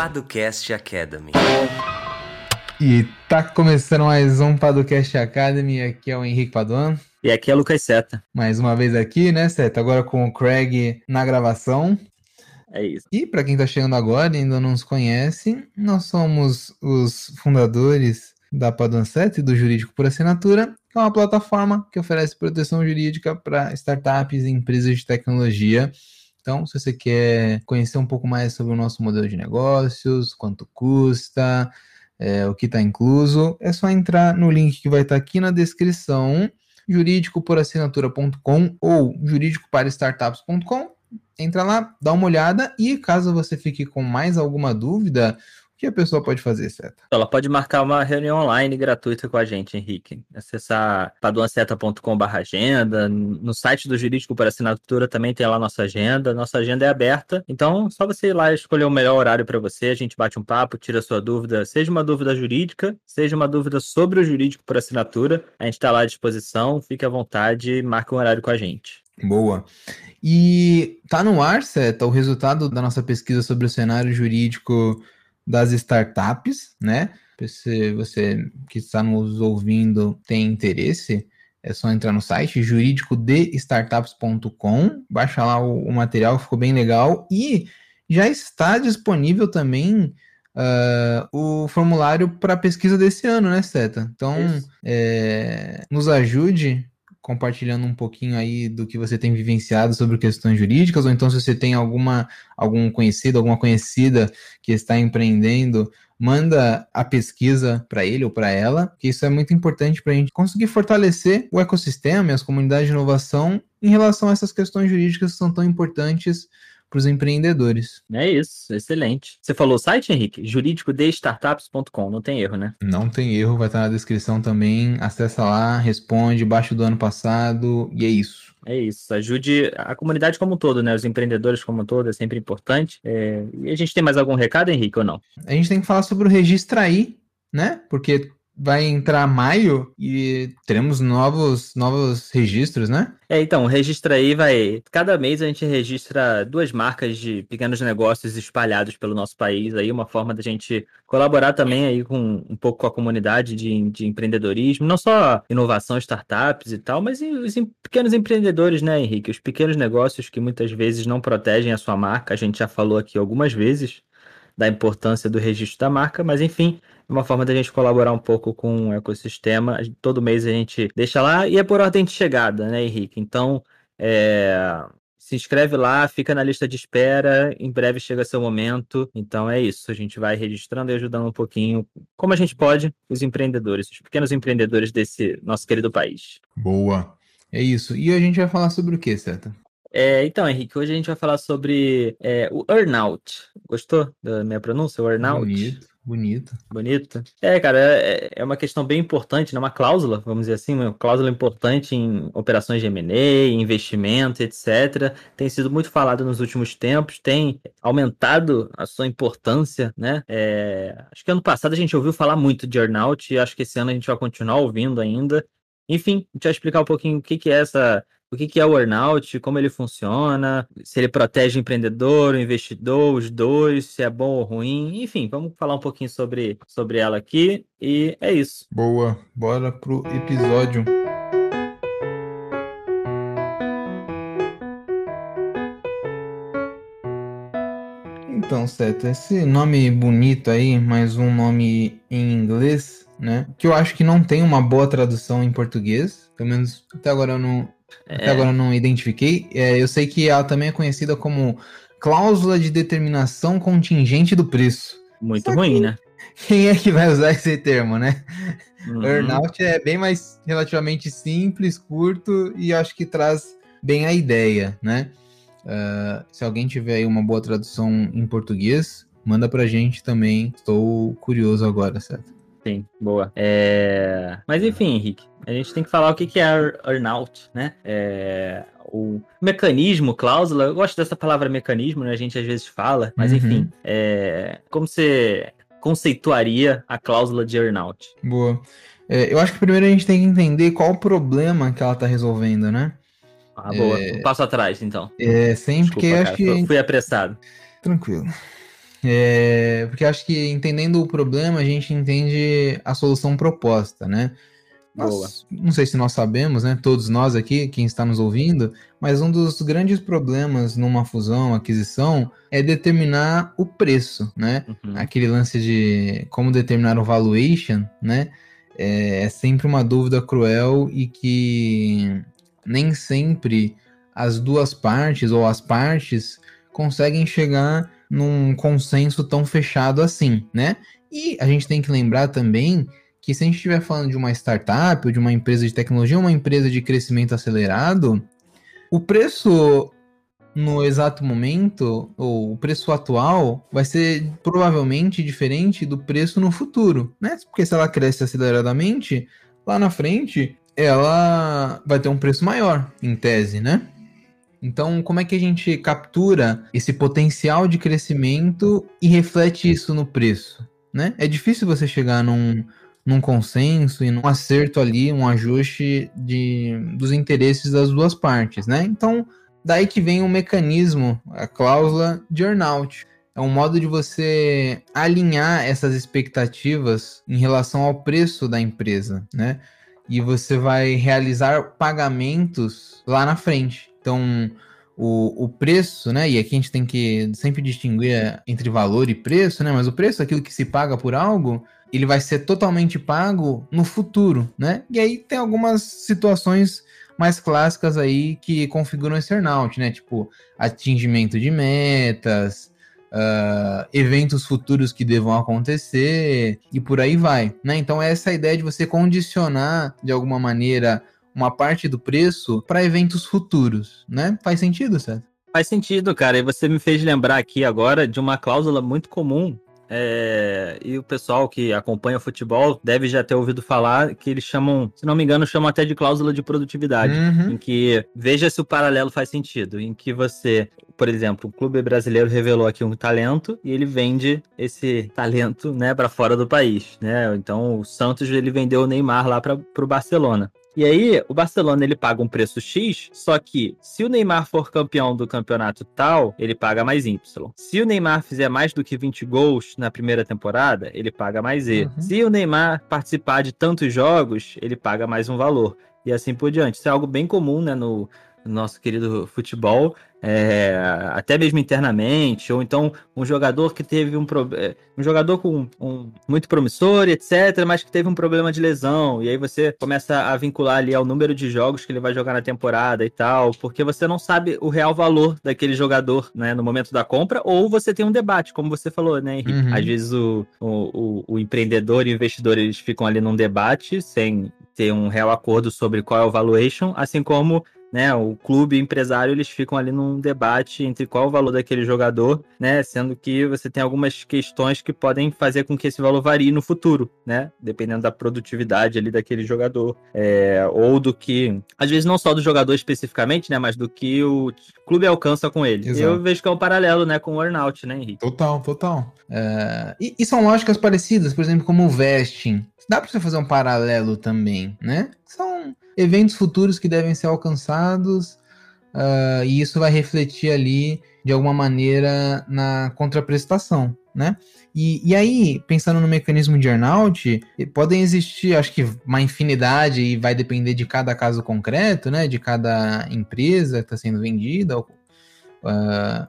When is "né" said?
9.30-9.46, 76.80-77.10, 93.50-93.62, 122.56-122.74, 130.82-130.94, 137.52-137.80, 142.90-143.14, 158.82-159.00, 172.68-172.82, 199.52-199.58, 209.96-210.24, 243.18-243.46, 255.80-255.96, 257.98-258.24, 264.82-265.10, 277.52-277.74, 282.02-282.10, 292.70-292.92, 304.06-304.32, 306.64-306.78, 314.36-314.64, 318.02-318.30, 330.52-330.76, 347.20-347.36, 353.60-353.82, 360.92-361.14, 368.66-368.82, 379.32-379.60, 386.12-386.28, 389.64-389.72, 394.58-394.82, 399.78-399.90, 407.62-407.76, 414.08-414.38, 435.72-435.92, 437.00-437.34, 457.60-457.74, 476.34-476.52, 479.22-479.34, 487.92-488.14, 492.58-492.82, 497.24-497.50, 503.50-503.58, 507.04-507.18, 507.86-507.96, 514.80-515.10, 524.14-524.36, 532.10-532.28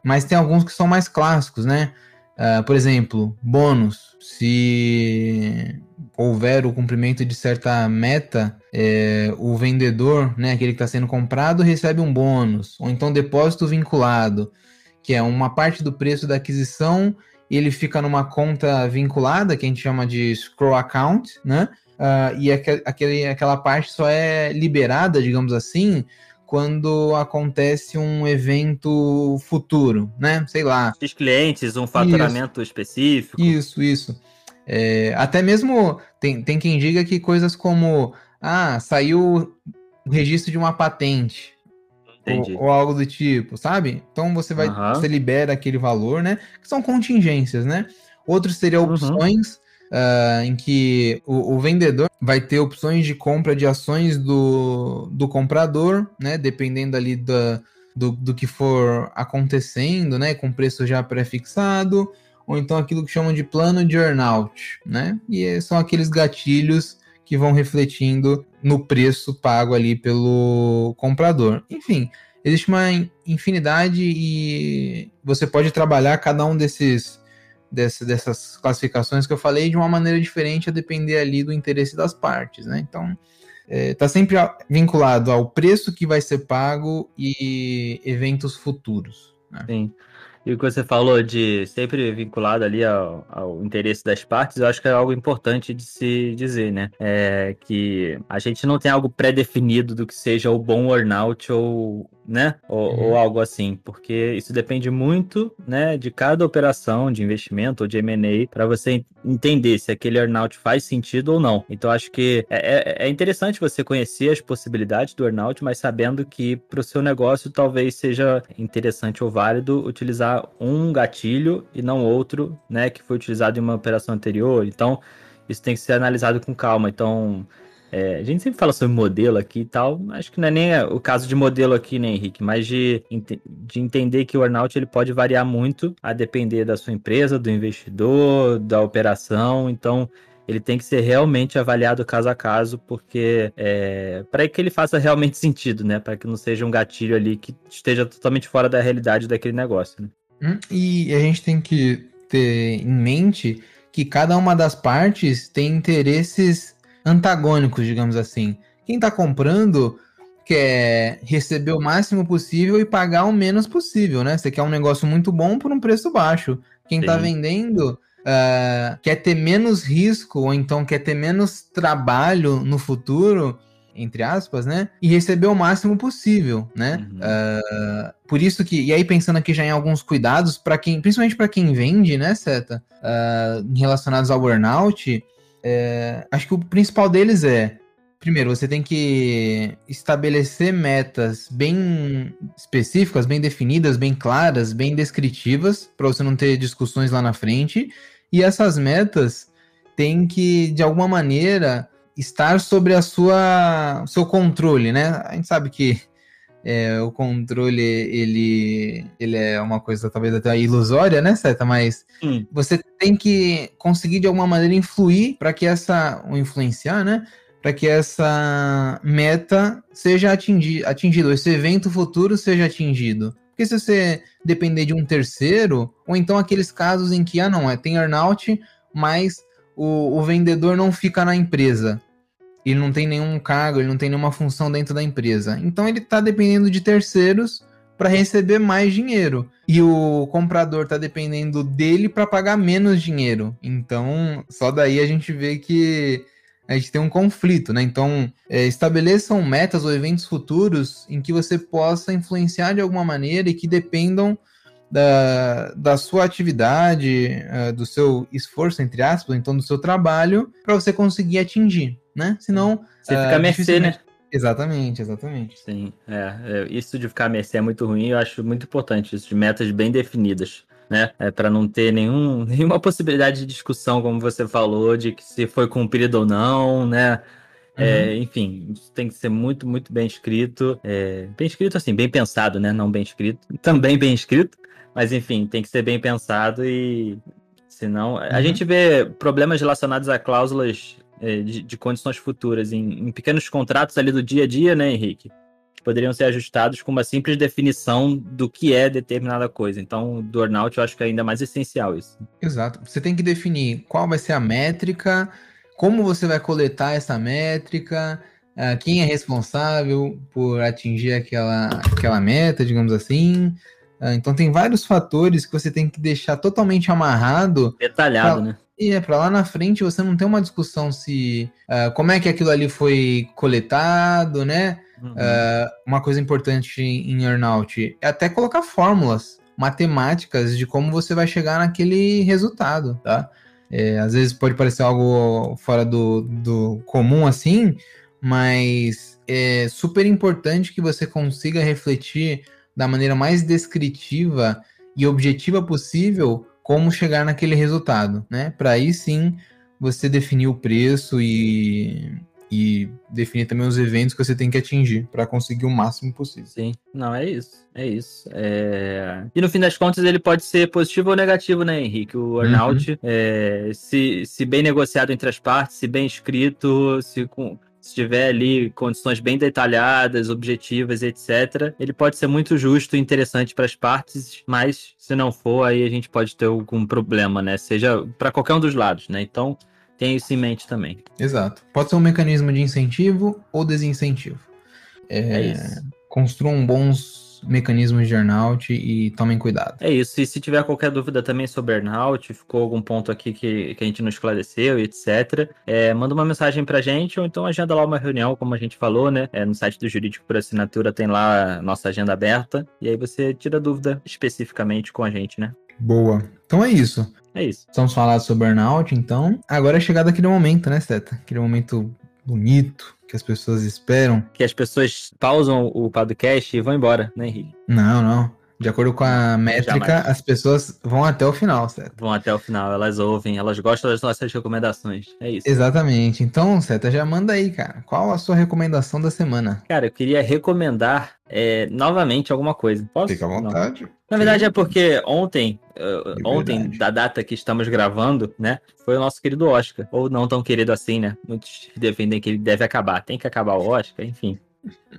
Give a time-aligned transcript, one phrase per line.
[0.04, 1.94] mas tem alguns que são mais clássicos, né?
[2.38, 4.16] Uh, por exemplo, bônus.
[4.20, 5.82] Se
[6.18, 11.64] houver o cumprimento de certa meta, é, o vendedor, né, aquele que está sendo comprado,
[11.64, 12.80] recebe um bônus.
[12.80, 14.52] Ou então depósito vinculado,
[15.02, 17.16] que é uma parte do preço da aquisição,
[17.50, 21.68] ele fica numa conta vinculada, que a gente chama de scroll account, né?
[22.00, 26.04] Uh, e aquele, aquela parte só é liberada, digamos assim,
[26.52, 30.46] quando acontece um evento futuro, né?
[30.50, 30.92] Sei lá.
[31.02, 32.70] Os clientes, um faturamento isso.
[32.70, 33.42] específico.
[33.42, 34.22] Isso, isso.
[34.68, 39.56] É, até mesmo tem, tem quem diga que coisas como ah, saiu
[40.06, 41.54] o registro de uma patente.
[42.28, 44.04] Ou, ou, algo do tipo, sabe?
[44.12, 44.94] Então você vai, uhum.
[44.94, 46.38] você libera aquele valor, né?
[46.62, 47.88] Que são contingências, né?
[48.28, 48.92] Outros seriam uhum.
[49.92, 55.28] Uh, em que o, o, vendedor vai ter opções de compra de ações do, do
[55.28, 56.38] comprador, né?
[56.38, 57.62] Dependendo ali da,
[57.96, 60.34] do, do que for acontecendo, né?
[60.34, 62.12] Com preço já pré-fixado.
[62.48, 65.20] ou então aquilo que chamam de plano de earnout, né?
[65.30, 71.64] E são aqueles gatilhos que vão refletindo no preço pago ali pelo comprador.
[71.70, 72.10] Enfim,
[72.44, 72.88] existe uma
[73.26, 77.21] infinidade e você pode trabalhar cada um desses
[77.72, 82.14] dessas classificações que eu falei de uma maneira diferente a depender ali do interesse das
[82.14, 82.80] partes, né?
[82.80, 83.18] Então,
[83.68, 84.38] está é, tá sempre
[84.70, 89.34] vinculado ao preço que vai ser pago e eventos futuros.
[89.50, 89.64] Né?
[89.66, 89.94] Sim.
[90.44, 94.66] E o que você falou de sempre vinculado ali ao, ao, interesse das partes, eu
[94.66, 96.90] acho que é algo importante de se dizer, né?
[97.00, 102.10] É que a gente não tem algo pré-definido do que seja o bom earnout ou
[102.32, 102.56] né?
[102.70, 103.04] Ou, uhum.
[103.08, 107.98] ou, algo assim, porque isso depende muito, né, de cada operação de investimento ou de
[107.98, 111.66] M&A para você entender se aquele earnout faz sentido ou não.
[111.70, 116.26] Então acho que é, é, é interessante você conhecer as possibilidades do earnout, mas sabendo
[116.26, 122.06] que para o seu negócio talvez seja interessante ou válido utilizar um gatilho e não
[122.06, 124.66] outro, né, que foi utilizado em uma operação anterior.
[124.66, 125.02] Então
[125.50, 126.88] isso tem que ser analisado com calma.
[126.88, 127.46] Então
[127.92, 130.84] é, a gente sempre fala sobre modelo aqui e tal, acho que não é nem
[130.84, 133.04] o caso de modelo aqui, né, Henrique, mas de,
[133.46, 137.50] de entender que o earnout ele pode variar muito a depender da sua empresa, do
[137.50, 140.10] investidor, da operação, então
[140.48, 144.98] ele tem que ser realmente avaliado caso a caso, porque é, para que ele faça
[144.98, 148.82] realmente sentido, né, para que não seja um gatilho ali que esteja totalmente fora da
[148.82, 150.02] realidade daquele negócio.
[150.02, 150.10] Né?
[150.42, 155.76] Hum, e a gente tem que ter em mente que cada uma das partes tem
[155.76, 156.71] interesses
[157.06, 158.58] antagônicos, digamos assim.
[158.86, 160.00] Quem está comprando
[160.46, 164.38] quer receber o máximo possível e pagar o menos possível, né?
[164.38, 166.60] Você quer um negócio muito bom por um preço baixo.
[166.88, 172.78] Quem está vendendo uh, quer ter menos risco ou então quer ter menos trabalho no
[172.78, 173.58] futuro,
[173.96, 174.90] entre aspas, né?
[175.02, 177.08] E receber o máximo possível, né?
[177.12, 177.20] Uhum.
[177.20, 181.36] Uh, por isso que, e aí pensando aqui já em alguns cuidados para quem, principalmente
[181.36, 185.24] para quem vende, né, Seta, uh, relacionados ao burnout,
[185.64, 187.78] é, acho que o principal deles é
[188.22, 196.08] primeiro, você tem que estabelecer metas bem específicas, bem definidas, bem claras, bem descritivas, para
[196.08, 197.92] você não ter discussões lá na frente.
[198.32, 199.52] E essas metas
[199.98, 205.20] têm que, de alguma maneira, estar sobre a sua seu controle, né?
[205.26, 206.00] A gente sabe que
[206.64, 211.66] é, o controle ele, ele é uma coisa talvez até ilusória, né, Seta?
[211.66, 212.06] Mas
[212.52, 217.26] você tem que conseguir de alguma maneira influir para que essa, ou influenciar, né?
[217.62, 223.36] Para que essa meta seja atingi, atingido, esse evento futuro seja atingido.
[223.50, 227.70] Porque se você depender de um terceiro, ou então aqueles casos em que, ah, não,
[227.70, 228.60] é, tem earnout,
[228.94, 229.38] mas
[229.76, 232.02] o, o vendedor não fica na empresa
[232.66, 235.60] ele não tem nenhum cargo, ele não tem nenhuma função dentro da empresa.
[235.64, 237.64] Então ele está dependendo de terceiros
[237.98, 239.48] para receber mais dinheiro.
[239.68, 243.56] E o comprador está dependendo dele para pagar menos dinheiro.
[243.62, 246.26] Então, só daí a gente vê que
[246.68, 247.82] a gente tem um conflito, né?
[247.84, 253.50] Então, é, estabeleçam metas ou eventos futuros em que você possa influenciar de alguma maneira
[253.50, 254.36] e que dependam
[254.90, 257.30] da, da sua atividade,
[257.70, 262.38] uh, do seu esforço, entre aspas, então do seu trabalho, para você conseguir atingir né?
[262.40, 262.86] Senão.
[263.02, 263.96] Você fica uh, a mercê, né?
[264.32, 265.60] Exatamente, exatamente.
[265.60, 269.16] Sim, é, é, Isso de ficar a mercê é muito ruim, eu acho muito importante,
[269.16, 270.64] isso de metas bem definidas.
[270.90, 271.12] Né?
[271.20, 275.48] É, para não ter nenhum, nenhuma possibilidade de discussão, como você falou, de que se
[275.48, 277.22] foi cumprido ou não, né?
[277.78, 278.14] É, uhum.
[278.24, 280.80] enfim, isso tem que ser muito, muito bem escrito.
[280.84, 282.74] É, bem escrito, assim, bem pensado, né?
[282.74, 283.40] Não bem escrito.
[283.62, 284.58] Também bem escrito,
[284.94, 287.18] mas enfim, tem que ser bem pensado e.
[287.70, 288.16] Senão.
[288.16, 288.20] Uhum.
[288.20, 293.48] A gente vê problemas relacionados a cláusulas é, de, de, condições futuras em, em, pequenos
[293.48, 295.30] contratos ali do dia a dia, né, Henrique?
[295.76, 299.80] Que poderiam ser ajustados com uma simples definição do que é determinada coisa.
[299.80, 302.18] Então, do burnout eu acho que é ainda mais essencial isso.
[302.42, 302.80] Exato.
[302.84, 305.30] Você tem que definir qual vai ser a métrica,
[305.78, 308.20] como você vai coletar essa métrica,
[308.58, 313.54] uh, quem é responsável por atingir aquela, aquela meta, digamos assim.
[314.00, 317.76] Uh, então tem vários fatores que você tem que deixar totalmente amarrado.
[317.80, 318.58] Detalhado, pra, né?
[318.82, 322.20] E é para lá na frente você não tem uma discussão se uh, como é
[322.20, 324.80] que aquilo ali foi coletado, né?
[325.00, 325.12] Uhum.
[325.12, 331.28] Uh, uma coisa importante em earnout é até colocar fórmulas matemáticas de como você vai
[331.28, 333.30] chegar naquele resultado, tá?
[333.70, 337.76] É, às vezes pode parecer algo fora do, do comum assim,
[338.20, 342.46] mas é super importante que você consiga refletir
[342.76, 344.60] da maneira mais descritiva
[344.98, 348.54] e objetiva possível como chegar naquele resultado, né?
[348.58, 349.36] Para aí sim
[349.80, 352.12] você definir o preço e,
[352.52, 356.46] e definir também os eventos que você tem que atingir para conseguir o máximo possível.
[356.46, 357.66] Sim, não, é isso.
[357.74, 358.30] É isso.
[358.32, 359.26] É...
[359.34, 362.16] E no fim das contas, ele pode ser positivo ou negativo, né, Henrique?
[362.16, 362.98] O earnout, uhum.
[363.02, 363.72] é...
[363.74, 368.70] se, se bem negociado entre as partes, se bem escrito, se com se tiver ali
[368.70, 374.44] condições bem detalhadas, objetivas, etc., ele pode ser muito justo e interessante para as partes,
[374.46, 377.58] mas se não for, aí a gente pode ter algum problema, né?
[377.58, 379.22] Seja para qualquer um dos lados, né?
[379.22, 379.58] Então,
[379.98, 381.00] tenha isso em mente também.
[381.20, 381.64] Exato.
[381.74, 384.40] Pode ser um mecanismo de incentivo ou desincentivo.
[385.10, 385.82] É, é isso.
[386.08, 389.76] Construam bons mecanismos de burnout e tomem cuidado.
[389.80, 390.20] É isso.
[390.22, 393.88] E se tiver qualquer dúvida também sobre burnout, ficou algum ponto aqui que, que a
[393.88, 397.86] gente não esclareceu e etc., é, manda uma mensagem pra gente ou então agenda lá
[397.86, 399.30] uma reunião, como a gente falou, né?
[399.32, 402.98] É, no site do Jurídico por Assinatura tem lá a nossa agenda aberta e aí
[402.98, 405.54] você tira dúvida especificamente com a gente, né?
[405.80, 406.24] Boa.
[406.46, 407.12] Então é isso.
[407.34, 407.66] É isso.
[407.70, 409.40] Estamos falando sobre burnout, então.
[409.48, 411.16] Agora é chegado aquele momento, né, Seta?
[411.16, 411.90] Aquele momento
[412.26, 414.24] bonito, que as pessoas esperam.
[414.34, 417.56] Que as pessoas pausam o podcast e vão embora, né, Henrique?
[417.68, 418.41] Não, não.
[418.62, 420.08] De acordo com a métrica, Jamais.
[420.08, 421.94] as pessoas vão até o final, certo?
[421.98, 425.08] Vão até o final, elas ouvem, elas gostam das nossas recomendações.
[425.20, 425.50] É isso.
[425.50, 426.24] Exatamente.
[426.24, 427.84] Então, Seta, já manda aí, cara.
[427.88, 429.64] Qual a sua recomendação da semana?
[429.68, 432.88] Cara, eu queria recomendar é, novamente alguma coisa.
[432.94, 433.12] Posso?
[433.12, 433.82] Fica à vontade.
[433.82, 433.90] Não.
[434.12, 438.60] Na verdade, é porque ontem, uh, ontem, da data que estamos gravando, né?
[438.86, 439.88] Foi o nosso querido Oscar.
[439.92, 441.18] Ou não tão querido assim, né?
[441.28, 443.02] Muitos defendem que ele deve acabar.
[443.02, 444.38] Tem que acabar o Oscar, enfim.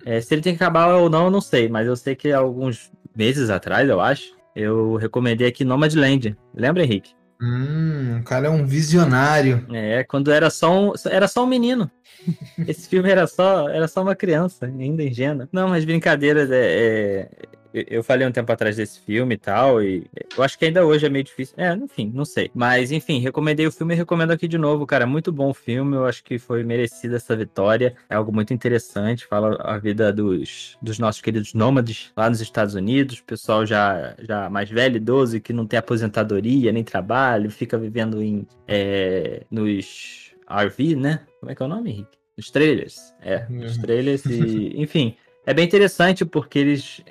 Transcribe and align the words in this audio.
É, 0.04 0.20
se 0.20 0.34
ele 0.34 0.42
tem 0.42 0.56
que 0.56 0.62
acabar 0.64 0.96
ou 0.96 1.08
não, 1.08 1.26
eu 1.26 1.30
não 1.30 1.40
sei, 1.40 1.68
mas 1.68 1.86
eu 1.86 1.94
sei 1.94 2.16
que 2.16 2.32
alguns 2.32 2.90
meses 3.14 3.50
atrás, 3.50 3.88
eu 3.88 4.00
acho, 4.00 4.34
eu 4.54 4.96
recomendei 4.96 5.46
aqui 5.46 5.64
Nomadland. 5.64 6.36
Lembra, 6.54 6.82
Henrique? 6.82 7.14
Hum, 7.40 8.20
o 8.20 8.24
cara 8.24 8.46
é 8.46 8.50
um 8.50 8.64
visionário. 8.64 9.66
É, 9.72 10.04
quando 10.04 10.30
era 10.30 10.48
só 10.48 10.72
um, 10.72 10.92
era 11.10 11.26
só 11.26 11.42
um 11.42 11.46
menino. 11.46 11.90
Esse 12.68 12.88
filme 12.88 13.10
era 13.10 13.26
só, 13.26 13.68
era 13.68 13.88
só 13.88 14.02
uma 14.02 14.14
criança, 14.14 14.66
ainda 14.66 15.02
ingênua. 15.02 15.48
Não, 15.52 15.68
mas 15.68 15.84
brincadeiras, 15.84 16.50
é, 16.52 16.60
é 16.62 17.28
eu 17.72 18.02
falei 18.02 18.26
um 18.26 18.32
tempo 18.32 18.50
atrás 18.52 18.76
desse 18.76 19.00
filme 19.00 19.34
e 19.34 19.38
tal, 19.38 19.82
e 19.82 20.06
eu 20.36 20.42
acho 20.42 20.58
que 20.58 20.64
ainda 20.64 20.84
hoje 20.84 21.06
é 21.06 21.08
meio 21.08 21.24
difícil. 21.24 21.54
É, 21.56 21.72
enfim, 21.74 22.10
não 22.14 22.24
sei. 22.24 22.50
Mas, 22.54 22.92
enfim, 22.92 23.20
recomendei 23.20 23.66
o 23.66 23.72
filme 23.72 23.94
e 23.94 23.96
recomendo 23.96 24.30
aqui 24.30 24.46
de 24.46 24.58
novo, 24.58 24.86
cara. 24.86 25.06
Muito 25.06 25.32
bom 25.32 25.50
o 25.50 25.54
filme, 25.54 25.96
eu 25.96 26.06
acho 26.06 26.22
que 26.24 26.38
foi 26.38 26.62
merecida 26.62 27.16
essa 27.16 27.36
vitória. 27.36 27.94
É 28.08 28.14
algo 28.14 28.32
muito 28.32 28.52
interessante, 28.52 29.26
fala 29.26 29.56
a 29.60 29.78
vida 29.78 30.12
dos, 30.12 30.76
dos 30.82 30.98
nossos 30.98 31.20
queridos 31.20 31.54
nômades 31.54 32.12
lá 32.16 32.28
nos 32.28 32.40
Estados 32.40 32.74
Unidos, 32.74 33.20
pessoal 33.20 33.64
já, 33.64 34.14
já 34.20 34.50
mais 34.50 34.70
velho, 34.70 34.96
idoso, 34.96 35.40
que 35.40 35.52
não 35.52 35.66
tem 35.66 35.78
aposentadoria 35.78 36.72
nem 36.72 36.84
trabalho, 36.84 37.50
fica 37.50 37.78
vivendo 37.78 38.22
em, 38.22 38.46
é, 38.66 39.42
nos 39.50 40.32
RV, 40.48 40.96
né? 40.96 41.20
Como 41.40 41.50
é 41.50 41.54
que 41.54 41.62
é 41.62 41.66
o 41.66 41.68
nome, 41.68 41.90
Henrique? 41.90 42.18
Nos 42.36 42.50
trailers. 42.50 43.14
É, 43.20 43.46
nos 43.48 43.76
uhum. 43.76 43.82
trailers 43.82 44.24
e, 44.26 44.74
enfim. 44.80 45.16
É 45.44 45.52
bem 45.52 45.64
interessante 45.64 46.24
porque 46.24 46.58
eles 46.58 47.02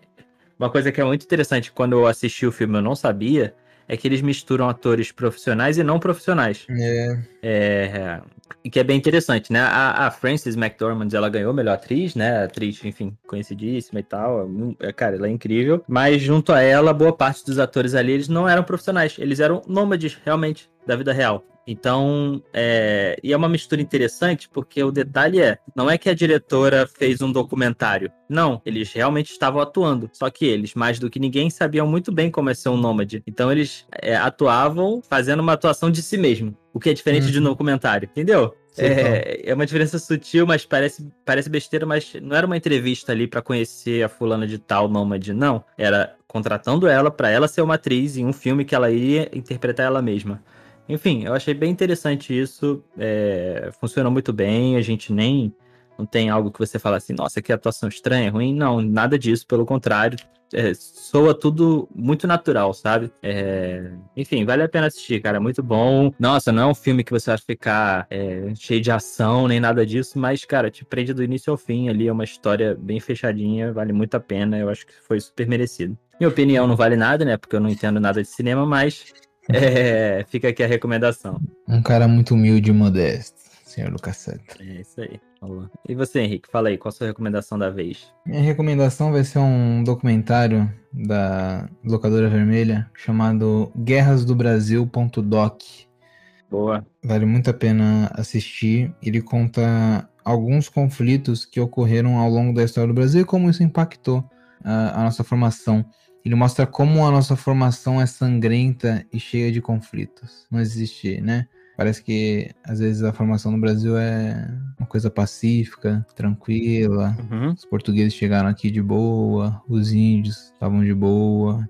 uma 0.62 0.70
coisa 0.70 0.92
que 0.92 1.02
é 1.02 1.04
muito 1.04 1.24
interessante 1.24 1.72
quando 1.72 1.94
eu 1.94 2.06
assisti 2.06 2.46
o 2.46 2.52
filme 2.52 2.78
eu 2.78 2.82
não 2.82 2.96
sabia 2.96 3.54
é 3.88 3.98
que 3.98 4.08
eles 4.08 4.22
misturam 4.22 4.70
atores 4.70 5.12
profissionais 5.12 5.78
e 5.78 5.84
não 5.84 6.00
profissionais. 6.00 6.66
É. 6.70 7.18
é 7.42 8.22
que 8.70 8.80
é 8.80 8.84
bem 8.84 8.98
interessante, 8.98 9.52
né? 9.52 9.60
A, 9.60 10.08
a 10.08 10.12
Frances 10.12 10.56
McDormand, 10.56 11.10
ela 11.14 11.30
ganhou 11.30 11.54
melhor 11.54 11.74
atriz, 11.74 12.16
né? 12.16 12.44
Atriz, 12.44 12.84
enfim, 12.86 13.18
conhecidíssima 13.28 14.00
e 14.00 14.04
tal. 14.04 14.50
É, 14.80 14.94
cara, 14.94 15.16
ela 15.16 15.28
é 15.28 15.32
incrível. 15.32 15.84
Mas 15.88 16.22
junto 16.22 16.54
a 16.54 16.62
ela, 16.62 16.94
boa 16.94 17.12
parte 17.12 17.44
dos 17.46 17.60
atores 17.60 17.96
ali, 17.96 18.12
eles 18.12 18.28
não 18.28 18.48
eram 18.48 18.64
profissionais. 18.64 19.16
Eles 19.18 19.40
eram 19.40 19.62
nômades, 19.68 20.18
realmente, 20.24 20.70
da 20.86 20.96
vida 20.96 21.12
real. 21.12 21.44
Então, 21.66 22.42
é... 22.54 23.18
e 23.24 23.32
é 23.32 23.38
uma 23.38 23.50
mistura 23.50 23.82
interessante, 23.82 24.50
porque 24.50 24.84
o 24.84 24.92
detalhe 24.92 25.42
é, 25.42 25.58
não 25.76 25.90
é 25.90 25.98
que 25.98 26.10
a 26.10 26.14
diretora 26.14 26.88
fez 26.88 27.22
um 27.22 27.32
documentário. 27.32 28.12
Não, 28.30 28.62
eles 28.66 28.92
realmente 28.94 29.32
estavam 29.32 29.62
atuando. 29.62 30.10
Só 30.14 30.30
que 30.30 30.46
eles, 30.46 30.74
mais 30.74 31.00
do 31.00 31.10
que 31.10 31.20
ninguém, 31.20 31.50
sabiam 31.50 31.88
muito 31.88 32.12
bem 32.12 32.32
como 32.32 32.50
é 32.50 32.54
ser 32.54 32.70
um 32.70 32.78
nômade. 32.78 33.22
Então 33.28 33.52
eles 33.52 33.86
é, 33.92 34.16
atuavam 34.16 35.02
fazendo 35.08 35.42
uma 35.42 35.54
atuação 35.54 35.92
de 35.92 36.02
si 36.02 36.18
mesmo. 36.18 36.56
O 36.74 36.80
que 36.80 36.90
é 36.90 36.94
diferente 36.94 37.26
uhum. 37.26 37.32
de 37.32 37.40
um 37.40 37.44
documentário, 37.44 38.10
entendeu? 38.10 38.56
É, 38.78 39.50
é, 39.50 39.54
uma 39.54 39.66
diferença 39.66 40.00
sutil, 40.00 40.48
mas 40.48 40.66
parece, 40.66 41.06
parece 41.26 41.50
besteira, 41.50 41.86
mas 41.86 42.14
não 42.22 42.36
era 42.36 42.48
uma 42.48 42.56
entrevista 42.56 43.12
ali 43.12 43.28
para 43.28 43.42
conhecer 43.42 44.04
a 44.04 44.10
fulana 44.10 44.48
de 44.48 44.58
tal 44.58 44.88
nômade, 44.88 45.34
não. 45.34 45.64
Era 45.78 46.16
contratando 46.26 46.88
ela 46.88 47.12
para 47.12 47.30
ela 47.30 47.48
ser 47.48 47.62
uma 47.62 47.76
atriz 47.76 48.16
em 48.16 48.26
um 48.26 48.32
filme 48.32 48.64
que 48.64 48.74
ela 48.74 48.90
iria 48.90 49.30
interpretar 49.34 49.86
ela 49.86 50.02
mesma. 50.02 50.42
Enfim, 50.92 51.24
eu 51.24 51.34
achei 51.34 51.54
bem 51.54 51.72
interessante 51.72 52.38
isso. 52.38 52.84
É, 52.98 53.70
funcionou 53.80 54.12
muito 54.12 54.34
bem. 54.34 54.76
A 54.76 54.82
gente 54.82 55.14
nem 55.14 55.56
não 55.98 56.06
tem 56.06 56.30
algo 56.30 56.52
que 56.52 56.60
você 56.60 56.78
fala 56.78 56.98
assim, 56.98 57.14
nossa, 57.14 57.42
que 57.42 57.54
atuação 57.54 57.88
estranha, 57.88 58.30
ruim. 58.30 58.54
Não, 58.54 58.82
nada 58.82 59.18
disso. 59.18 59.48
Pelo 59.48 59.66
contrário, 59.66 60.18
é, 60.54 60.74
soa 60.74 61.34
tudo 61.34 61.88
muito 61.96 62.28
natural, 62.28 62.74
sabe? 62.74 63.10
É, 63.24 63.92
enfim, 64.18 64.44
vale 64.44 64.64
a 64.64 64.70
pena 64.70 64.88
assistir, 64.88 65.22
cara. 65.22 65.40
Muito 65.40 65.64
bom. 65.64 66.12
Nossa, 66.20 66.52
não 66.52 66.64
é 66.64 66.66
um 66.66 66.76
filme 66.76 67.06
que 67.06 67.12
você 67.12 67.30
vai 67.30 67.38
ficar 67.38 68.06
é, 68.10 68.52
cheio 68.56 68.82
de 68.82 68.92
ação 68.92 69.48
nem 69.48 69.62
nada 69.62 69.86
disso, 69.86 70.20
mas, 70.20 70.44
cara, 70.44 70.70
te 70.70 70.84
prende 70.84 71.14
do 71.14 71.24
início 71.24 71.52
ao 71.52 71.58
fim 71.58 71.88
ali. 71.88 72.08
É 72.08 72.12
uma 72.12 72.26
história 72.26 72.76
bem 72.78 73.00
fechadinha, 73.00 73.72
vale 73.72 73.94
muito 73.94 74.16
a 74.16 74.20
pena. 74.20 74.58
Eu 74.58 74.68
acho 74.68 74.86
que 74.86 74.94
foi 75.08 75.22
super 75.22 75.48
merecido. 75.48 75.98
Minha 76.20 76.30
opinião 76.30 76.68
não 76.68 76.76
vale 76.76 76.98
nada, 76.98 77.24
né? 77.24 77.38
Porque 77.38 77.56
eu 77.56 77.62
não 77.62 77.70
entendo 77.70 78.00
nada 78.00 78.22
de 78.22 78.28
cinema, 78.28 78.66
mas 78.66 79.14
é, 79.54 80.26
fica 80.28 80.50
aqui 80.50 80.64
a 80.64 80.68
recomendação. 80.68 81.40
Um 81.68 81.82
cara 81.82 82.08
muito 82.08 82.34
humilde 82.34 82.70
e 82.70 82.74
modesto, 82.74 83.40
senhor 83.66 83.92
Lucas 83.92 84.18
Seta. 84.18 84.58
É 84.60 84.82
isso 84.82 85.02
aí. 85.02 85.20
E 85.90 85.96
você, 85.96 86.20
Henrique, 86.20 86.48
fala 86.52 86.70
aí, 86.70 86.78
qual 86.78 86.90
a 86.90 86.92
sua 86.92 87.08
recomendação 87.08 87.58
da 87.58 87.72
vez? 87.72 88.14
Minha 88.26 88.42
recomendação 88.42 89.12
vai 89.12 89.24
ser 89.24 89.40
um 89.40 89.84
documentário 89.84 90.72
da 90.94 91.68
Locadora 91.84 92.30
Vermelha 92.30 92.88
chamado 92.94 93.72
Guerras 93.76 94.24
do 94.24 94.36
Brasil.doc. 94.36 95.62
Boa. 96.50 96.86
Vale 97.04 97.26
muito 97.26 97.50
a 97.50 97.54
pena 97.54 98.12
assistir. 98.14 98.94
Ele 99.02 99.20
conta 99.20 100.08
alguns 100.24 100.70
conflitos 100.70 101.44
que 101.44 101.60
ocorreram 101.60 102.18
ao 102.18 102.30
longo 102.30 102.54
da 102.54 102.64
história 102.64 102.88
do 102.88 102.94
Brasil 102.94 103.22
e 103.22 103.26
como 103.26 103.50
isso 103.50 103.64
impactou 103.64 104.24
a, 104.64 105.02
a 105.02 105.04
nossa 105.04 105.24
formação. 105.24 105.84
Ele 106.24 106.36
mostra 106.36 106.68
como 106.68 107.06
a 107.06 107.12
nossa 107.12 107.36
formação 107.36 108.00
é 108.00 108.06
sangrenta 108.06 109.06
e 109.12 109.20
cheia 109.20 109.52
de 109.52 109.62
conflitos. 109.62 110.46
Não 110.52 110.60
existe, 110.60 111.20
né? 111.20 111.48
Parece 111.76 112.04
que 112.04 112.52
às 112.64 112.80
vezes 112.80 113.02
a 113.02 113.12
formação 113.12 113.52
no 113.52 113.60
Brasil 113.60 113.98
é 113.98 114.48
uma 114.78 114.86
coisa 114.88 115.10
pacífica, 115.10 116.06
tranquila. 116.16 117.18
Uhum. 117.32 117.54
Os 117.54 117.66
portugueses 117.66 118.14
chegaram 118.14 118.48
aqui 118.48 118.70
de 118.70 118.82
boa, 118.82 119.62
os 119.68 119.92
índios 119.92 120.52
estavam 120.54 120.84
de 120.84 120.94
boa, 120.94 121.68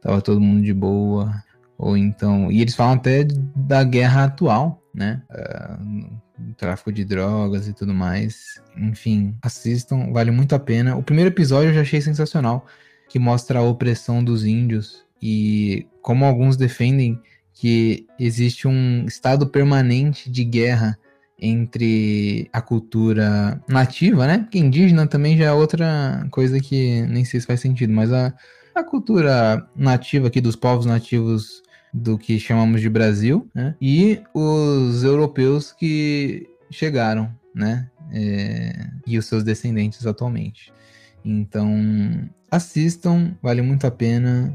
tava 0.00 0.20
todo 0.20 0.40
mundo 0.40 0.62
de 0.62 0.74
boa. 0.74 1.32
Ou 1.78 1.96
então. 1.96 2.50
E 2.50 2.60
eles 2.60 2.74
falam 2.74 2.94
até 2.94 3.24
da 3.54 3.84
guerra 3.84 4.24
atual, 4.24 4.82
né? 4.92 5.22
Uh, 5.30 6.18
tráfico 6.56 6.92
de 6.92 7.04
drogas 7.04 7.68
e 7.68 7.72
tudo 7.72 7.94
mais. 7.94 8.60
Enfim, 8.76 9.36
assistam, 9.42 10.12
vale 10.12 10.30
muito 10.30 10.54
a 10.54 10.58
pena. 10.58 10.96
O 10.96 11.02
primeiro 11.02 11.30
episódio 11.30 11.70
eu 11.70 11.74
já 11.74 11.82
achei 11.82 12.00
sensacional 12.00 12.66
que 13.08 13.18
mostra 13.18 13.58
a 13.58 13.62
opressão 13.62 14.22
dos 14.22 14.44
índios 14.44 15.04
e 15.20 15.86
como 16.02 16.24
alguns 16.24 16.56
defendem 16.56 17.20
que 17.52 18.06
existe 18.18 18.66
um 18.66 19.04
estado 19.06 19.46
permanente 19.46 20.30
de 20.30 20.44
guerra 20.44 20.98
entre 21.38 22.48
a 22.52 22.60
cultura 22.60 23.62
nativa, 23.68 24.26
né? 24.26 24.38
Porque 24.38 24.58
indígena 24.58 25.06
também 25.06 25.36
já 25.36 25.46
é 25.46 25.52
outra 25.52 26.26
coisa 26.30 26.60
que 26.60 27.02
nem 27.02 27.24
sei 27.24 27.40
se 27.40 27.46
faz 27.46 27.60
sentido, 27.60 27.92
mas 27.92 28.12
a, 28.12 28.34
a 28.74 28.82
cultura 28.82 29.66
nativa 29.76 30.28
aqui 30.28 30.40
dos 30.40 30.56
povos 30.56 30.86
nativos 30.86 31.62
do 31.92 32.18
que 32.18 32.40
chamamos 32.40 32.80
de 32.80 32.88
Brasil, 32.88 33.48
né? 33.54 33.74
E 33.80 34.20
os 34.34 35.04
europeus 35.04 35.72
que 35.72 36.48
chegaram, 36.70 37.32
né? 37.54 37.88
é, 38.12 38.72
e 39.06 39.18
os 39.18 39.26
seus 39.26 39.42
descendentes 39.42 40.06
atualmente. 40.06 40.72
Então, 41.24 42.28
assistam, 42.50 43.34
vale 43.42 43.62
muito 43.62 43.86
a 43.86 43.90
pena. 43.90 44.54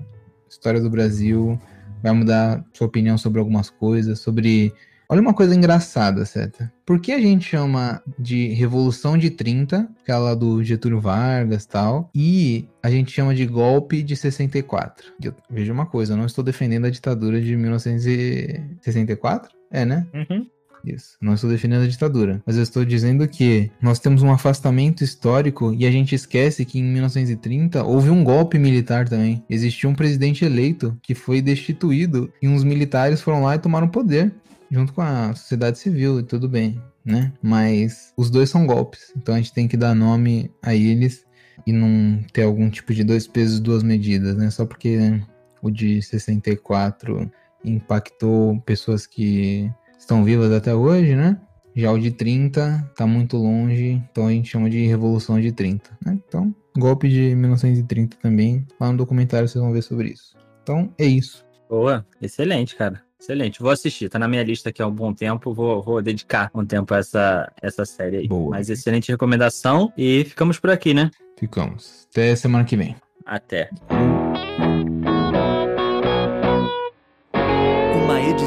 História 0.50 0.82
do 0.82 0.90
Brasil, 0.90 1.60
vai 2.02 2.12
mudar 2.12 2.66
sua 2.74 2.88
opinião 2.88 3.18
sobre 3.18 3.40
algumas 3.40 3.70
coisas, 3.70 4.20
sobre. 4.20 4.74
Olha 5.12 5.22
uma 5.22 5.34
coisa 5.34 5.56
engraçada, 5.56 6.24
certo? 6.24 6.70
Por 6.86 7.00
que 7.00 7.12
a 7.12 7.20
gente 7.20 7.44
chama 7.46 8.00
de 8.18 8.50
Revolução 8.50 9.18
de 9.18 9.32
30, 9.32 9.90
aquela 10.02 10.36
do 10.36 10.64
Getúlio 10.64 11.02
Vargas 11.02 11.66
tal, 11.66 12.12
e 12.14 12.70
a 12.84 12.92
gente 12.92 13.12
chama 13.12 13.34
de 13.34 13.48
golpe 13.48 14.04
de 14.04 14.16
64? 14.16 15.12
Eu, 15.22 15.34
veja 15.50 15.74
uma 15.74 15.88
coisa, 15.88 16.14
eu 16.14 16.18
não 16.18 16.28
estou 16.28 16.44
defendendo 16.44 16.86
a 16.86 16.92
ditadura 16.92 17.42
de 17.42 17.56
1964? 17.56 19.52
É, 19.72 19.84
né? 19.84 20.06
Uhum. 20.14 20.46
Isso. 20.86 21.18
Não 21.22 21.34
estou 21.34 21.50
defendendo 21.50 21.84
a 21.84 21.88
ditadura. 21.88 22.42
Mas 22.46 22.58
eu 22.58 22.64
estou 22.64 22.86
dizendo 22.86 23.28
que 23.28 23.72
nós 23.82 24.00
temos 24.00 24.24
um 24.24 24.32
afastamento 24.32 25.04
histórico 25.04 25.74
e 25.74 25.86
a 25.86 25.92
gente 25.92 26.16
esquece 26.16 26.66
que 26.66 26.80
em 26.80 26.84
1930 26.84 27.84
houve 27.84 28.10
um 28.10 28.24
golpe 28.24 28.58
militar 28.58 29.08
também. 29.08 29.44
Existiu 29.50 29.90
um 29.90 29.96
presidente 29.96 30.46
eleito 30.46 30.98
que 31.02 31.14
foi 31.14 31.42
destituído 31.42 32.32
e 32.42 32.48
uns 32.48 32.64
militares 32.64 33.22
foram 33.22 33.44
lá 33.44 33.56
e 33.56 33.60
tomaram 33.60 33.88
poder. 33.88 34.34
Junto 34.72 34.94
com 34.94 35.02
a 35.02 35.34
sociedade 35.34 35.80
civil 35.80 36.20
e 36.20 36.24
tudo 36.24 36.48
bem, 36.48 36.80
né? 37.04 37.34
Mas 37.42 38.14
os 38.16 38.30
dois 38.30 38.52
são 38.52 38.68
golpes. 38.68 39.12
Então 39.18 39.34
a 39.34 39.38
gente 39.38 39.52
tem 39.52 39.68
que 39.68 39.76
dar 39.76 39.96
nome 39.96 40.52
a 40.62 40.76
eles 40.76 41.26
e 41.66 41.72
não 41.72 42.24
ter 42.32 42.44
algum 42.44 42.70
tipo 42.70 42.94
de 42.94 43.04
dois 43.04 43.28
pesos, 43.28 43.60
duas 43.60 43.82
medidas, 43.82 44.38
né? 44.38 44.50
Só 44.52 44.66
porque 44.66 45.20
o 45.62 45.72
de 45.72 46.02
64 46.02 47.30
impactou 47.64 48.60
pessoas 48.62 49.06
que 49.06 49.70
estão 50.00 50.24
vivas 50.24 50.52
até 50.52 50.74
hoje, 50.74 51.16
né? 51.16 51.38
Já 51.76 51.92
o 51.92 52.00
de 52.00 52.12
30 52.12 52.92
tá 52.96 53.06
muito 53.06 53.38
longe, 53.38 54.02
então 54.12 54.28
a 54.28 54.32
gente 54.32 54.50
chama 54.50 54.70
de 54.70 54.86
Revolução 54.88 55.40
de 55.40 55.52
30, 55.52 55.90
né? 56.04 56.18
Então, 56.28 56.54
golpe 56.78 57.08
de 57.08 57.36
1930 57.36 58.18
também, 58.18 58.66
lá 58.80 58.92
no 58.92 58.98
documentário 58.98 59.48
vocês 59.48 59.62
vão 59.64 59.72
ver 59.72 59.84
sobre 59.84 60.10
isso. 60.10 60.36
Então, 60.64 60.92
é 60.98 61.06
isso. 61.06 61.46
Boa, 61.70 62.06
excelente, 62.22 62.76
cara. 62.76 63.02
Excelente, 63.20 63.60
vou 63.60 63.70
assistir, 63.70 64.08
tá 64.10 64.18
na 64.18 64.30
minha 64.30 64.44
lista 64.44 64.70
aqui 64.70 64.82
há 64.82 64.88
um 64.88 64.96
bom 64.96 65.14
tempo, 65.14 65.54
vou, 65.54 65.84
vou 65.84 66.02
dedicar 66.02 66.50
um 66.56 66.66
tempo 66.66 66.94
a 66.94 66.98
essa, 66.98 67.52
essa 67.62 67.86
série 67.86 68.18
aí. 68.18 68.28
Boa. 68.28 68.52
Mas 68.52 68.70
excelente 68.70 69.12
recomendação 69.12 69.92
e 69.98 70.24
ficamos 70.24 70.58
por 70.58 70.70
aqui, 70.70 70.94
né? 70.94 71.12
Ficamos. 71.38 72.08
Até 72.12 72.36
semana 72.36 72.64
que 72.64 72.78
vem. 72.78 72.96
Até. 73.26 73.70